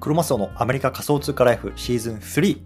[0.00, 2.60] クロマスオのアメリカ仮想通貨ライフシーズン3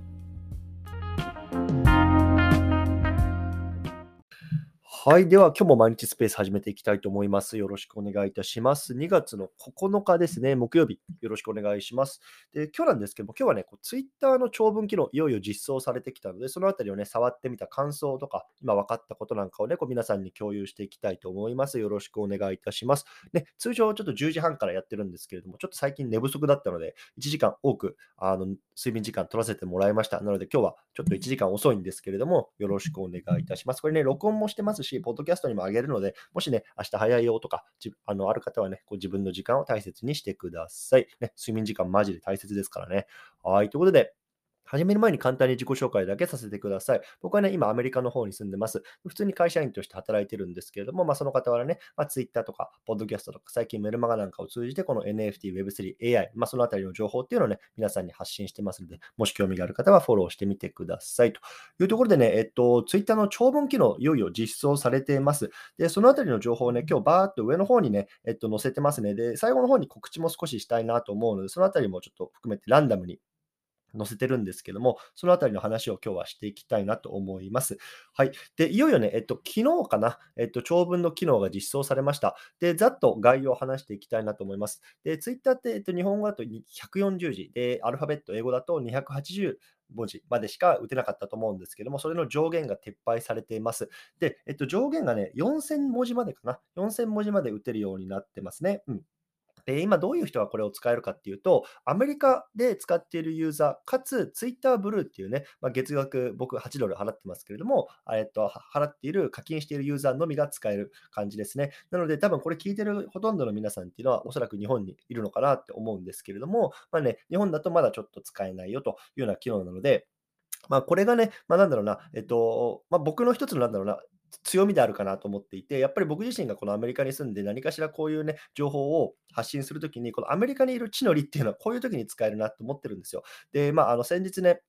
[5.04, 5.28] はい。
[5.28, 7.56] では、今日も毎日スペース始めていきたいと思います。
[7.58, 8.94] よろしくお願いいたします。
[8.94, 11.00] 2月の9日ですね、木曜日。
[11.20, 12.20] よろしくお願いします。
[12.52, 21.80] で、今日なんですけども、今日はね、こう Twitter の長文機能、いよいよ実装されてきたので、そのあたりをね、触ってみた感想とか、今分かったことなんかをね、こう皆さんに共有していきたいと思います。
[21.80, 23.04] よろしくお願いいたします。
[23.32, 30.20] ね、通常ちょっと10時半からやってるんですけれども、ちょっと最近寝不足だったので、1時間多くあの睡眠時間取らせてもらいました。
[30.20, 33.80] なので、今日はちょっと1時間遅いんですけれども、よろしくお願いいたします。
[33.80, 37.64] これね、録音もしてますし、ポッドキャストにもあげるので、もしね、明日早いよとか、
[38.06, 41.06] あのある方はね、こう自分の時間を大切にしてください。
[41.20, 43.06] ね、睡眠時間マジで大切ですからね。
[43.42, 44.14] はい、ということで、
[44.72, 47.02] 始める前に簡単に自己紹介だけさせてください。
[47.20, 48.82] 僕はね、今アメリカの方に住んでます。
[49.06, 61.34] 普通に会社員として働いてるんですけれども、まあ、その傍らね、まあ、Twitter とか、ポッドキャストとか、最近メルマガなんかを通じて、この NFT、Web3、AI、まあ、そのあたりの情報っていうのをね、皆さんに発信してますので、もし興味がある方はフォローしてみてください。
[61.34, 61.40] と
[61.78, 65.50] いうところでね、えっと、Twitter の長文機能、いよいよ実装されています。
[65.76, 69.14] で、そのあたりの情報をね、今日バーっと上の方にね、えっと、載せてますね。
[69.14, 73.20] で、最後の方に告知も少ししたいなと思うので、そのあたりもちょっと含めてランダムに
[73.96, 77.78] 載せてるんですけども、そのあたりの話を今日はしていきたいなと思います。
[78.14, 78.32] はい。
[78.56, 82.36] で、いよいよね、えっと、昨日かな、えっと、長文の機能が実装されました。
[82.60, 84.80] で、ざっと概要を話していきたいなと思います。
[85.04, 89.58] で、Twitter って、えっと、日本語だと140字、で、アルファベット、英語だと280
[89.90, 93.88] 文字までしか打てなかったと思うんですけども、それの上限が撤廃されています。
[94.18, 96.60] で、えっと、上限がね、4000文字までかな。
[96.76, 98.82] 4000文字まで打てるようになってますね。
[98.86, 99.02] うん。
[99.66, 111.72] で、今どういう人がこれを使えるかっていうと、アメリカで使っているユーザー、かつ Twitter ブルーっていうね、まあ、月額僕8ドル払ってますけれども、えっと、払っている、課金しているユーザーのみが使える感じですね。
[111.90, 120.06] なので、多分これ聞いてるほとんどの皆さんっていうのは、おそらく日本にいるのかなって思うんですけれども、まあね、日本だとまだちょっと使えないよというような機能なので、
[120.68, 123.98] まあ、これがね、まあ、なんだろうな、えっと、まあ、僕の一つのなんだろうな、
[124.44, 133.22] 強みであるかなと思っていて、やっぱり僕自身がこのアメリカに住んで何かしらこういうね、情報を発信するときに、このアメリカにいる地の利っていうのはこういうときに使えるなと思ってるんですよ。
[133.52, 134.60] で、まあ、あの先日ね、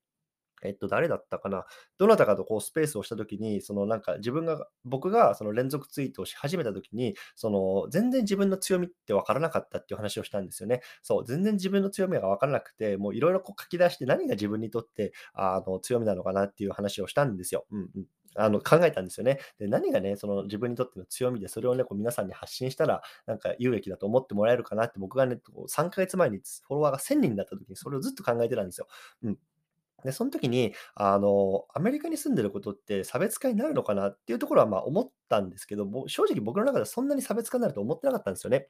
[0.62, 1.66] えっと、誰だったかな？
[1.98, 10.80] どなたかとこうスペースをしたときに、そのなんか自分が、僕がその連続ツイートをし始めたときに、その全然自分の強みって分からなかったっていう話をしたんですよね。
[11.02, 17.66] そう、全然自分の強みが分からなくて、もういろいろ書き出して何が自分にとってあの強みなのかなっていう話をしたんですよ。
[17.70, 18.04] うんうん
[18.36, 19.38] あの考えたんですよね。
[19.58, 28.86] で、何がね、その自分にとっての強みで、それをね、こう皆さんに発信したら、なんか有益だと思ってもらえるかなって、僕がね、3ヶ月前にフォロワーが1000人になった時に、それをずっと考えてたんですよ。
[29.22, 29.38] うん。
[30.04, 38.68] で、その時に、あの、アメリカに住んでることって差別化になるのかなっていうところは、まあ思ったんですけど、も正直僕の中ではそんなに差別化になると思ってなかったんですよね。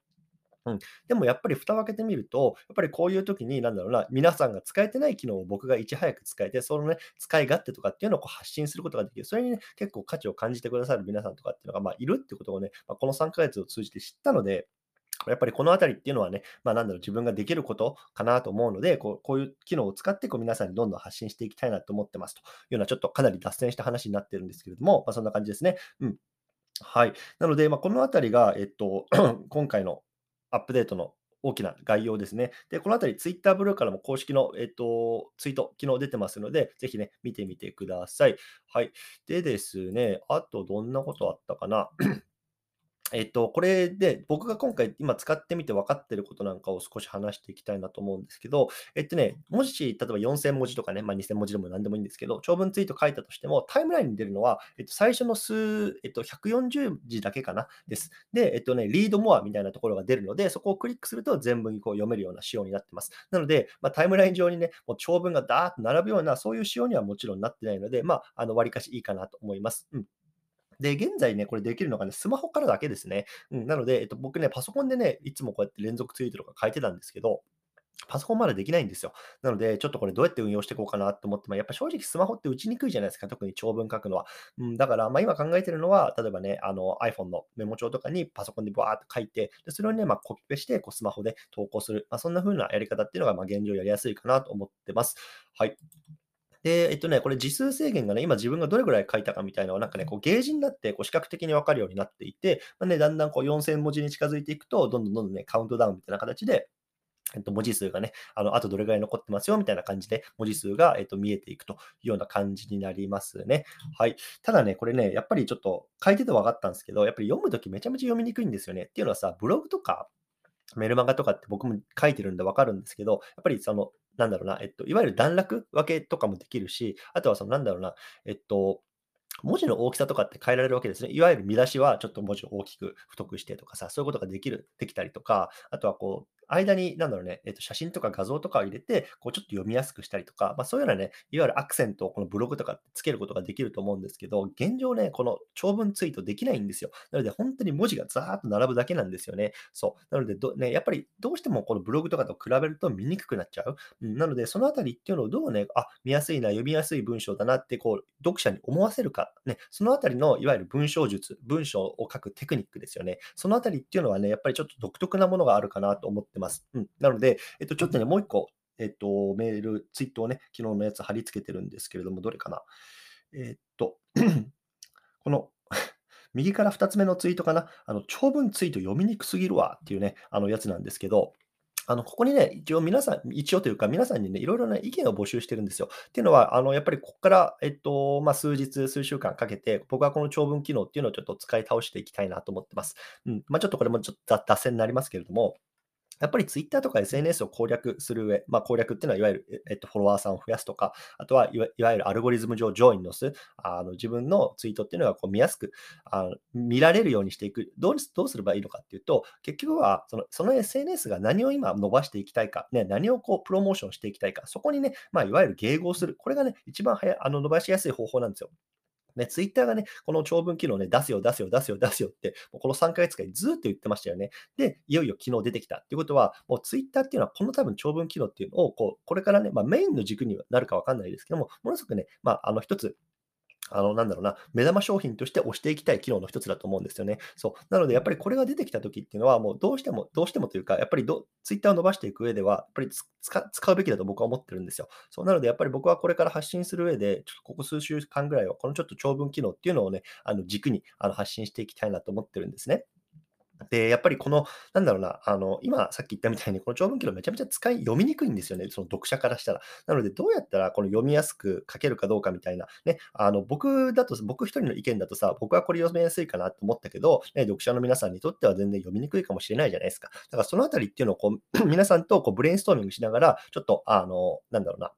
[0.66, 9.24] うん、でもやっぱり蓋を開けてみると、やっぱりこういう時に、なんだろうな、皆さんが使えてない機能を僕がいち早く使えて、そのね、使い勝手とかっていうのをこう発信することができる。
[9.24, 14.68] それにね、結構価値を感じてくださる皆さんとかっていうのが、まあ、いるってことをね、まあ、この3ヶ月を通じて知ったので、
[15.26, 25.76] やっぱりこのあたりっていうのはね、まあ、なんだろう、自分ができることかなと思うので、こうこういう機能を使ってこう皆さんにどんどん発信していきたいなと思ってますというような、ちょっとかなり脱線した話になってるんですけれども、まあ、そんな感じですね。
[26.00, 26.16] うん。
[26.82, 27.12] はい。
[27.38, 29.06] なので、まあ、このあたりが、えっと、
[29.48, 30.02] 今回の
[30.54, 32.52] アップデートの大きな概要ですね。
[32.70, 38.36] で、このあたり、ツイッターブルーからも公式の、えっと、ツイート、昨日出てますので、ぜひね、見てみてください。
[38.72, 38.92] はい。
[39.26, 41.90] でですね、あとどんなことあったかな？
[43.12, 58.10] えっと、これで僕が今回今使ってみて分かってることなんかを少し話していきたいなと思うんですけど、えっとね、もし例えば4000文字とかね、まあ、2000文字でも何でもいいんですけど、長文ツイート書いたとしても、タイムラインに出るのは、えっと、最初の数、えっと、140字だけかなです。
[58.32, 63.10] で、えっとね、リードモアみたいなところが出るので、そこをクリックすると全文にこう読めるような仕様になってます。
[63.30, 69.86] なので、まあ、タイムライン上にね、もう長文がダーッと並ぶような、そういう仕様にはもちろんなってないので、まあ、あの、割かしいいかなと思います。
[69.92, 70.04] うん。
[70.80, 73.26] で、現在ね、これできるのがね、スマホからだけですね。
[73.50, 77.42] うん、なので、えっと、僕ね、パソコンでね、いつもこうやって連続ツイートとか書いてたんですけど、
[78.08, 79.12] パソコンまだできないんですよ。
[79.42, 84.26] なので、ちょっとこれどうやって運用していこうかなと思って、まあ、やっぱ正直スマホって打ちにくいじゃないですか、特に長文書くのは。
[84.58, 92.06] うん、だから、まあ、今考えてるのは、例えばね、あの iPhone のメモ帳とかにパソコンでバーっと書いて、でそれをね、まあ、コピペしてこうスマホで投稿する。
[92.10, 95.16] まあ、そんな風なやり方っていうのが、まあ、現状やりやすいかなと思ってます。
[95.56, 95.76] はい。
[96.64, 106.68] で、えっとね、これ字数制限がね、今自分がどれぐらい書いたかみたいなのは、なんかね、こうゲージになって、こう視覚的にわかるようになっていて、まあね、だんだんこう4000文字に近づいていくと、どんどんどんどんね、カウントダウンみたいな形で、
[107.36, 113.66] えっと、文字数がね、あの、あとどれぐらい残ってますよみたいな感じで、文字数が、えっと、見えていくというような感じになりますね。
[113.98, 114.16] はい。
[114.42, 118.84] ただね、これね、やっぱりちょっと書いてて分かったんですけど、やっぱり読むときめちゃめちゃ読みにくいんですよね。
[118.84, 120.08] っていうのはさ、ブログとか、
[120.76, 127.94] メルマガとかって僕も書いてるんでわかるんですけど、やっぱりその、なんだろうな、えっと、いわゆる段落分けとかもできるし、あとはその、なんだろうな、
[128.26, 128.80] えっと、
[129.42, 131.10] 文字の大きさとかって変えられるわけですね。
[131.12, 146.90] いわゆる見出しはちょっと文字を大きく太くしてとかさ、そういうことができる、できたりとか、あとはこう、間に、なんだろうね、えっと、写真とか画像とかを入れて、こうちょっと読みやすくしたりとか、まあ、そういうようなね、いわゆるアクセントをこのブログとかつけることができると思うんですけど、現状ね、この長文ツイートできないんですよ。
[147.10, 149.52] なので、本当に文字がザーッと並ぶだけなんですよね。
[149.72, 150.14] そう。
[150.14, 153.76] なのでど、ね、やっぱりどうしてもこのブログとかと比べると見にくくなっちゃう。
[154.02, 163.18] うん、なので、そのあたりっていうのをどうね、あ、見やすいな、読みやすい文章だなって、こう、読者に思わせるか、ね、そのあたりの、いわゆる文章術、文章を書くテクニックですよね。
[163.34, 166.66] そのあたりっていうのはね、やっぱりちょっと独特なものがあるかなと思ってます。
[166.74, 166.86] うん。
[167.00, 168.48] なので、えっと、ちょっとね、もう一個、
[168.78, 172.62] えっと、メール、ツイートをね、昨日のやつ貼り付けてるんですけれども、どれかな。
[173.32, 173.96] えっと、
[175.24, 175.50] この
[176.34, 177.68] 右から2つ目のツイートかな。
[177.86, 181.34] あの、長文ツイート読みにくすぎるわっていうね、あのやつなんですけど、
[181.86, 185.88] あの、ここにね、一応皆さん、一応というか皆さんにね、いろいろな意見を募集してるんですよ。
[186.08, 192.96] っていうのは、あの、やっぱりここから、えっと、まあ、数日、数週間かけて、僕はこの長文機能っていうのをちょっと使い倒していきたいなと思ってます。
[193.26, 193.44] うん。
[193.48, 195.56] まあ、ちょっとこれもちょっと脱線になりますけれども、
[196.20, 205.72] やっぱりツイッターとか SNS を攻略する上、まあ、攻略っていうのは、いわゆる、えっと、フォロワーさんを増やすとか、あとはいわゆるアルゴリズム上上位に載す、あの自分のツイートっていうのがこう見やすく
[206.04, 218.50] あの見られるようにしていくどう、どうすればいいのかっていうと、結局はそのその SNS が何を今伸ばしていきたいか、ね、何をこうプロモーションしていきたいか、そこにね、まあ、いわゆる迎合する、これがね、一番早あの伸ばしやすい方法なんですよ。
[219.16, 224.30] ね、ツイッターがね、この長文機能ね、出すよ、出すよ、出すよ、出すよって、もうこの3ヶ月間ずっと言ってましたよね。
[224.56, 232.96] で、いよいよ昨日出てきたっていうことは、もうツイッターっていうのは、この多分長文機能っていうのを、こう、これからね、まあ、メインの軸にはなるかわかんないですけども、ものすごくね、まあ、あの、一つ、
[233.70, 237.18] あの、なんだろうな、目玉商品として押していきたい機能の一つだと思うんですよね。
[237.34, 237.64] そう。
[237.70, 242.90] なので、やっぱりこれが出てきた時っていうのは、もうどうしても、どうしてもというか、やっぱりどツイッターを伸ばしていく上では、やっぱり
[243.52, 244.88] 使うべきだと僕は思ってるんですよ。
[245.10, 245.24] そう。
[245.24, 252.84] なので、やっぱり僕はこれから発信する上で、ちょっとここ数週間ぐらいは、このちょっと長文機能っていうのをね、あの軸にあの発信していきたいなと思ってるんですね。
[253.70, 259.60] で、やっぱりこの、なんだろうな、あの、今さっき言ったみたいに、この長文記録めちゃめちゃ使い、読みにくいんですよね、その読者からしたら。
[259.86, 270.10] なので、どうやったらこの読みやすく書けるかどうかみたいな、ね、あの、僕だと、僕一人の意見だとさ、僕はこれ読みやすいかなと思ったけど、ね、読者の皆さんにとっては全然読みにくいかもしれないじゃないですか。
[270.30, 274.92] だからそのあたりっていうのをこう、 皆さんとこうブレインストーミングしながら、ちょっと、あの、なんだろうな、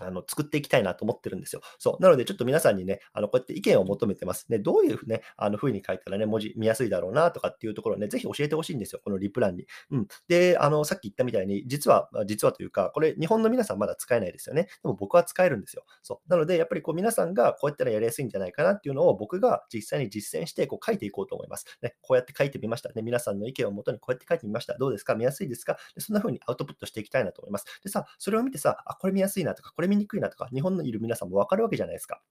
[0.00, 1.62] あの、作っていきたいなと思ってるんですよ。
[1.78, 2.02] そう。
[2.02, 4.46] なので、ちょっと皆さんにね、あの、こうやって意見を求めてます。
[4.48, 9.00] ね、どういうね、あの、風に書いたらね、文字見やすいだろうなとかっていうところをね、ぜひ教えてほしいんですよ。
[9.02, 9.66] このリプランに。
[9.90, 10.08] うん。
[10.28, 14.64] で、あの、さっき言ったみたいに、実は、実はというか、これ、日本の皆さんまだ使えないですよね。
[14.64, 15.84] でも僕は使えるんですよ。
[16.02, 16.30] そう。
[16.30, 21.66] なので、やっぱりこう、皆さんがこうやったらやりやすいんじゃないかなっていうのを、僕が実際に実践して、こう、書いていこうと思います。
[21.82, 22.90] ね、こうやって書いてみました。
[22.90, 24.76] ね、皆さんの意見をもとにこうやって書いてみました。
[24.78, 25.14] どうですか？
[25.14, 25.76] 見やすいですか？
[25.94, 27.64] でそんな風にアウトプットしていきたいなと思います。
[27.82, 32.22] でさ、それを見てさ、あ、これ見やすいなとか、これ見にくいなとか、日本のいる皆さんもわかるわけじゃないですか。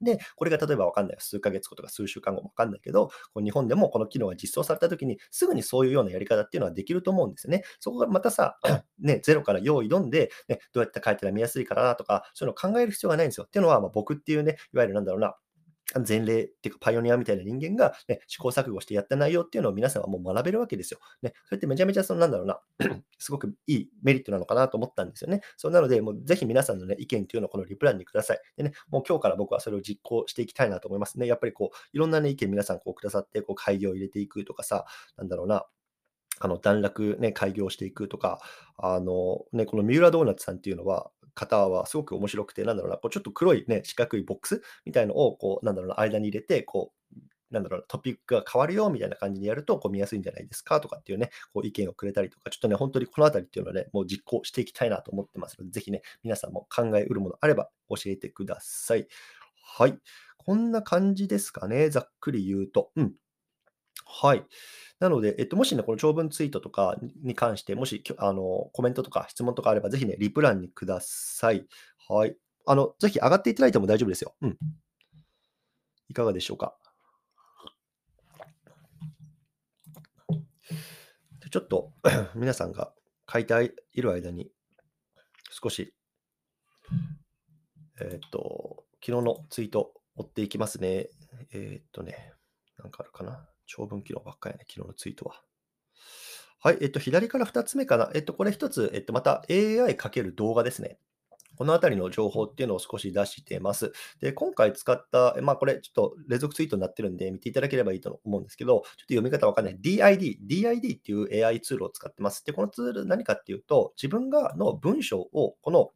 [0.00, 7.64] で、これが例えば分かんない、数ヶ月後とか数週間後も分かんないけど、こう日本でもこの機能が実装されたときに、すぐにそういうようなやり方っていうのはできると思うんですよね。
[7.80, 8.58] そこがまたさ、
[9.00, 13.44] ね、ゼロから用意挑んで、ね、どうやって書いたら見やすいかなとか、そういうのを考える必要がないんですよ。
[13.46, 15.34] っていうのは、ま、僕っていうね、いわゆるなんだろうな、
[16.06, 21.00] 前例っていうかパイオニアみたいな人間が、ね、試行錯誤してやった内容っていうのを皆さんはもう学べるわけですよ。
[21.22, 22.60] ね、それってめちゃめちゃそのなんだろうな、
[23.18, 25.40] すごくいいメリットなのかなと思ったんですよね。
[25.56, 28.40] そうなので、もうぜひ皆さんの、ね、意見っていうのをこのリプランにください。
[28.56, 31.26] でね、もう今日から僕はそれを実行していきたいなと思いますね。
[31.26, 34.84] やっぱりこう、いろんな、ね、意見皆さんこうくださって、こう会議を入れていくとかさ、
[35.16, 35.64] なんだろうな、
[36.40, 38.40] あの段落、ね、開業していくとか、
[38.76, 46.98] あのね、この三浦ドーナツさんっていうのは、方はすごく面白くて、なんだろうな、こうちょっと黒いね、四角いボックスみたいのを、こう、なんだろうな、間に入れて、こう、
[47.50, 59.06] なんだろうな、トピックが変わるよみたいな感じにやるとこう見やすいんじゃないですかとかっていうね、こう意見をくれたりとか、ちょっとね、本当にこのあたりっていうのはね、もう実行していきたいなと思ってますので、ぜひね、皆さんも考えうるものあれば教えてください。
[59.62, 59.98] はい。
[60.36, 62.90] こんな感じですかね、ざっくり言うと。
[62.96, 63.14] うん。
[64.04, 64.44] はい。
[65.00, 71.66] なので、えっと、もしね、この長文ツイートとかに関して、もしあのコメントとか質問とかあれば、ぜひね、リプランにください。
[72.08, 72.36] はい。
[72.66, 74.34] あの、ぜひ上がっていただいても大丈夫ですよ。
[74.40, 74.58] うん。
[76.08, 76.76] いかがでしょうか。
[81.50, 81.92] ちょっと
[82.34, 82.92] 皆さんが
[83.30, 84.50] 書いている間に、
[85.50, 85.94] 少し、
[88.00, 91.08] えっ、と、昨日のツイート追っていきますね。
[91.52, 92.32] えっ、とね、
[92.78, 93.48] なんかあるかな。
[93.68, 95.42] 長文機能ばっかりね、昨日のツイートは。
[96.60, 98.10] はい、えっと、左から2つ目かな。
[98.14, 100.98] えっと、これ1つ、えっと、また AI× 動画ですね。
[101.56, 103.92] このあたりの情報っていうのを少し出してます。
[104.20, 109.78] で、今回使った、まあこれちょっと連続ツイートになってるんで見ていただければいいと思うんですけど、ちょっと読み方わかんない。
[109.80, 112.44] DID、DID っていう AI ツールを使ってます。
[112.44, 115.90] で、このツール何かっていうと、自分がの文章をこの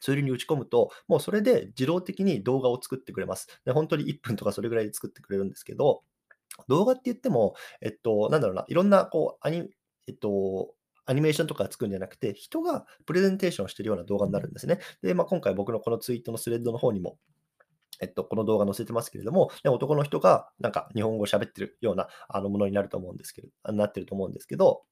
[0.00, 3.46] ツールに打ち込むと、もうそれで自動的に動画を作ってくれます。
[3.64, 6.02] で本当に1分とかそれぐらいで作ってくれるんですけど、
[6.68, 9.68] 動画って言っても、えっと、なんだろうな、いろんな、こう、アニ、
[10.06, 10.74] えっと、
[11.06, 14.78] アニメーションとかつくんじゃなくて、人がプレゼンテーションしてるような動画になるんですね。
[15.02, 17.18] で、まあ、今回僕のこのツイートのスレッドの方にも、
[18.00, 24.82] えっと、この動画載せてますけれども、男の人がなんか日本語を喋ってるようなあのものになると思うんですけど、なってると思うんですけど、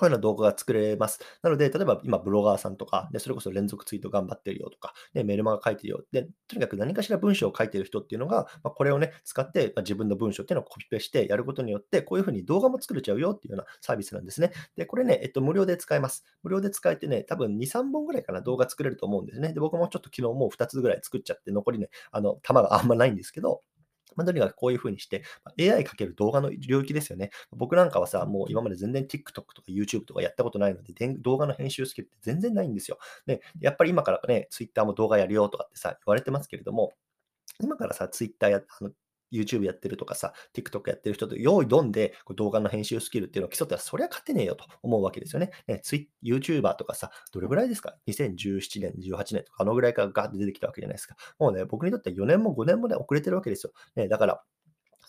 [0.00, 1.20] こういうような動画が作れます。
[1.42, 6.02] なので、例えば今、ブロガーさんとか、ね、それこそ連続ツイート頑張ってるよとか、ね、メルマガ書いてるよ。
[6.10, 14.52] で、とにかく何かしら文章を書いてる人っていうのが、まあ、これをね、使って、まあ、自分の文章っていうのをコピペしてやることによって、こういうふうに動画も作れちゃうよっていうようなサービスなんですね。
[14.76, 16.24] で、これね、えっと、無料で使えます。
[16.42, 19.52] 無料で使えてね、多分2、3本ぐらいかな動画作れると思うんですね。
[19.52, 23.62] で、僕もちょっと昨日もう2つぐらい作っちゃって、残りね、あの、弾があんまないんですけど、
[24.16, 25.22] まあ、とにかくこういう風にして、
[25.58, 27.30] AI かける動画の領域ですよね。
[27.52, 32.98] 僕なんかはさ、もう今まで全然 TikTok とか YouTube とかやったことないので、動画の編集スキルって全然ないんですよ。
[33.26, 36.92] で、やっぱり今からね、Twitter も動画やるよとかってさ、言われてますけれども、
[37.60, 38.90] 今からさ、Twitter や、あの
[39.32, 45.50] YouTube やってるとかさ、TikTok やってる人と用意どんで動画の編集スキルっていうのを競ったら、そりゃ勝てねえよと思うわけですよね。
[45.66, 45.82] ね
[46.22, 51.16] YouTuber とかさ、どれぐらいですか ?2017 年、18年とか、あのぐらいからガーッと出てきたわけじゃないですか。
[51.38, 53.72] もうね、僕にとっては4年も5年もね、遅れてるわけですよ。
[53.96, 54.42] ね、だから、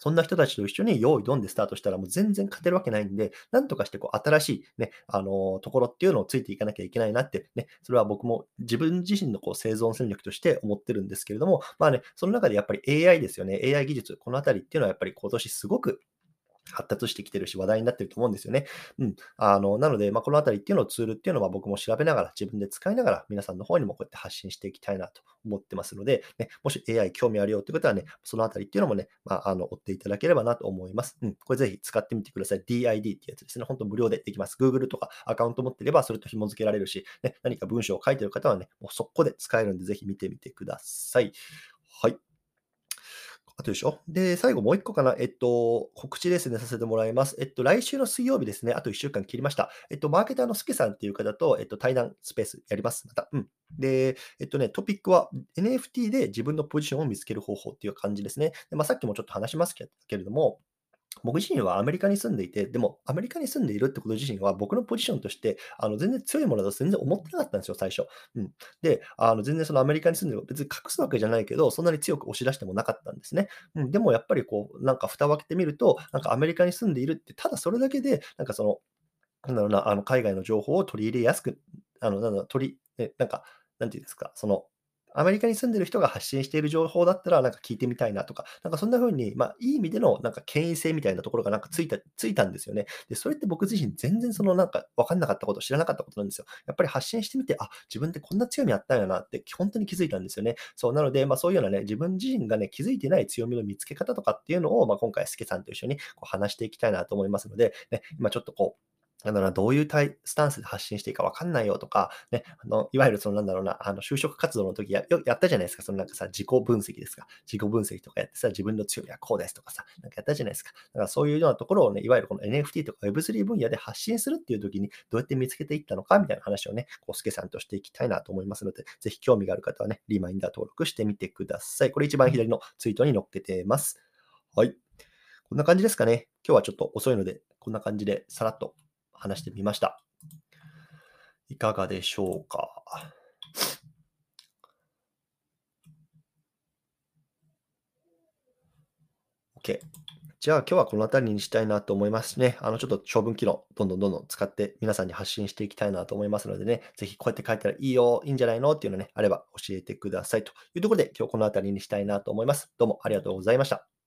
[0.01, 13.62] そんな人たちと一緒に用意どんでスタートしたらもう全然勝てるわけないんで、なんとかしてこう新しいね、あの、ところっていうのをついていかなきゃいけないなってね、それは僕も自分自身のこう生存戦略として思ってるんですけれども、まあね、その中でやっぱり AI ですよね。
[13.63, 16.01] AI 技術、このあたりっていうのはやっぱり今年すごく
[16.70, 18.65] 発達してきてるし、話題になってると思うんですよね。
[19.00, 19.15] うん。
[19.38, 31.18] あの、なので、まあ、このあたりっていうのをツールっていうのは僕も調べながら、自分で使いながら、皆さんの方にもこうやって発信していきたいなと思ってますので、ね、もし AI 興味あるよってことはね、そのあたりっていうのもね、まあ、あの、追っていただければなと思います。
[31.22, 31.36] うん。
[31.36, 32.63] これぜひ使ってみてください。
[32.68, 33.65] DID ってやつですね。
[33.65, 34.58] 本当無料でできます。
[34.60, 41.32] Google とかアカウント持ってれば、それと紐付けられるし、ね、何か文章を書いてる方はね、もう速攻で使えるんで、ぜひ見てみてください。
[42.01, 42.31] はい。
[43.62, 44.00] あとでしょ？
[44.08, 45.15] で、最後もう一個かな。
[45.20, 47.36] えっと、告知ですね、させてもらいます。
[47.39, 49.70] えっと、来週の水曜日ですね、あと1週間切りました。
[49.91, 53.08] えっと、マーケターのすけさんっていう方と、えっと、対談スペースやります。
[53.08, 53.30] また。
[53.32, 53.48] うん。
[53.77, 58.51] で、えっとね、トピックは NFT で自分のポジションを見つける方法っていう感じですね。
[58.72, 59.88] でまあ、さっきもちょっと話しますけ
[60.18, 60.60] れども、
[61.24, 68.08] 僕自身はアメリカに住んでいて、でもアメリカに住んでいるってこと自身は僕のポジションとしてあの全然強いものだと全然思ってなかったんですよ、最初。
[68.36, 68.51] うん、
[68.82, 73.50] で、あの全然そのアメリカに住んでる別に隠すわけじゃないけど、そんなに強く押し出してもなかったんですね。
[73.75, 78.80] うん、でもやっぱりこう、なんか蓋を開けてみると、なんかアメリカに住んでいるって、ただそれだけで、なんかその、
[79.48, 81.60] なんだろうな、あの海外の情報を取り入れやすく、
[82.00, 83.44] あの、なんだろう、取り、なんか、
[83.80, 84.65] なんていうんですか、その、
[85.13, 92.86] アメリカに住んでる人が発信している情報だったら、なんか聞いてみたいなとか、なんかそんな風に、まあ、いい意味での、なんか権威性みたいなところがなんかついた、ついたんですよね。
[93.10, 96.46] で、それって僕自身全然そのなんか分かんなかったこと、知らなかったことなんですよ。
[96.68, 100.56] やっぱり発信してみて、あ、自分ってこんな強みあったんやなって、本当に気づいたんですよね。
[100.75, 108.90] そう、なので、まあそういうようなね、自分自身がね、気づいてない強みの見つけ方とかっていうのを、まあ今回、スケさんと一緒にこう話していきたいなと思いますので、ね、今ちょっとこう、
[109.24, 109.88] なんだろうな、どういう
[110.24, 120.72] スタンスで発信していいか分かんないよとか、ね、あのいわゆるそのなんだろうな、あの就職活動の時ややったじゃないですか、そのなんかさ、自己分析ですか、自己分析とかやってさ、自分の強みはこうですとかさ、なんかやったじゃないですか。
[120.94, 131.92] だからそういうようなところをね、いわゆるこの NFT とか Web3 分野で発信するっていう時にどうやって見つけていったのかみたいな話をね、こうスケさんとしていきたいなと思いますので、ぜひ興味がある方はね、リマインダー登録してみてください。
[131.92, 134.01] これ一番左のツイートに載っけてます。
[134.56, 134.75] はい。
[135.48, 136.28] こんな感じですかね。
[136.48, 138.74] 今日はちょっと遅いので、こんな感じでさらっと
[139.22, 140.04] 話してみました。
[141.48, 142.70] いかがでしょうか
[149.63, 149.80] ？OK。
[150.40, 152.58] じゃあ今日はこの辺りにしたいなと思いますね。
[152.62, 162.72] あのちょっと長文機能、どんどんどんどん使って皆さんに発信していきたいなと思いますのでね、ぜひこうやって書いたらいいよ、いいんじゃないのっていうのね、あれば教えてくださいというところで今日この辺りにしたいなと思います。
[162.80, 164.00] どうもありがとうございました。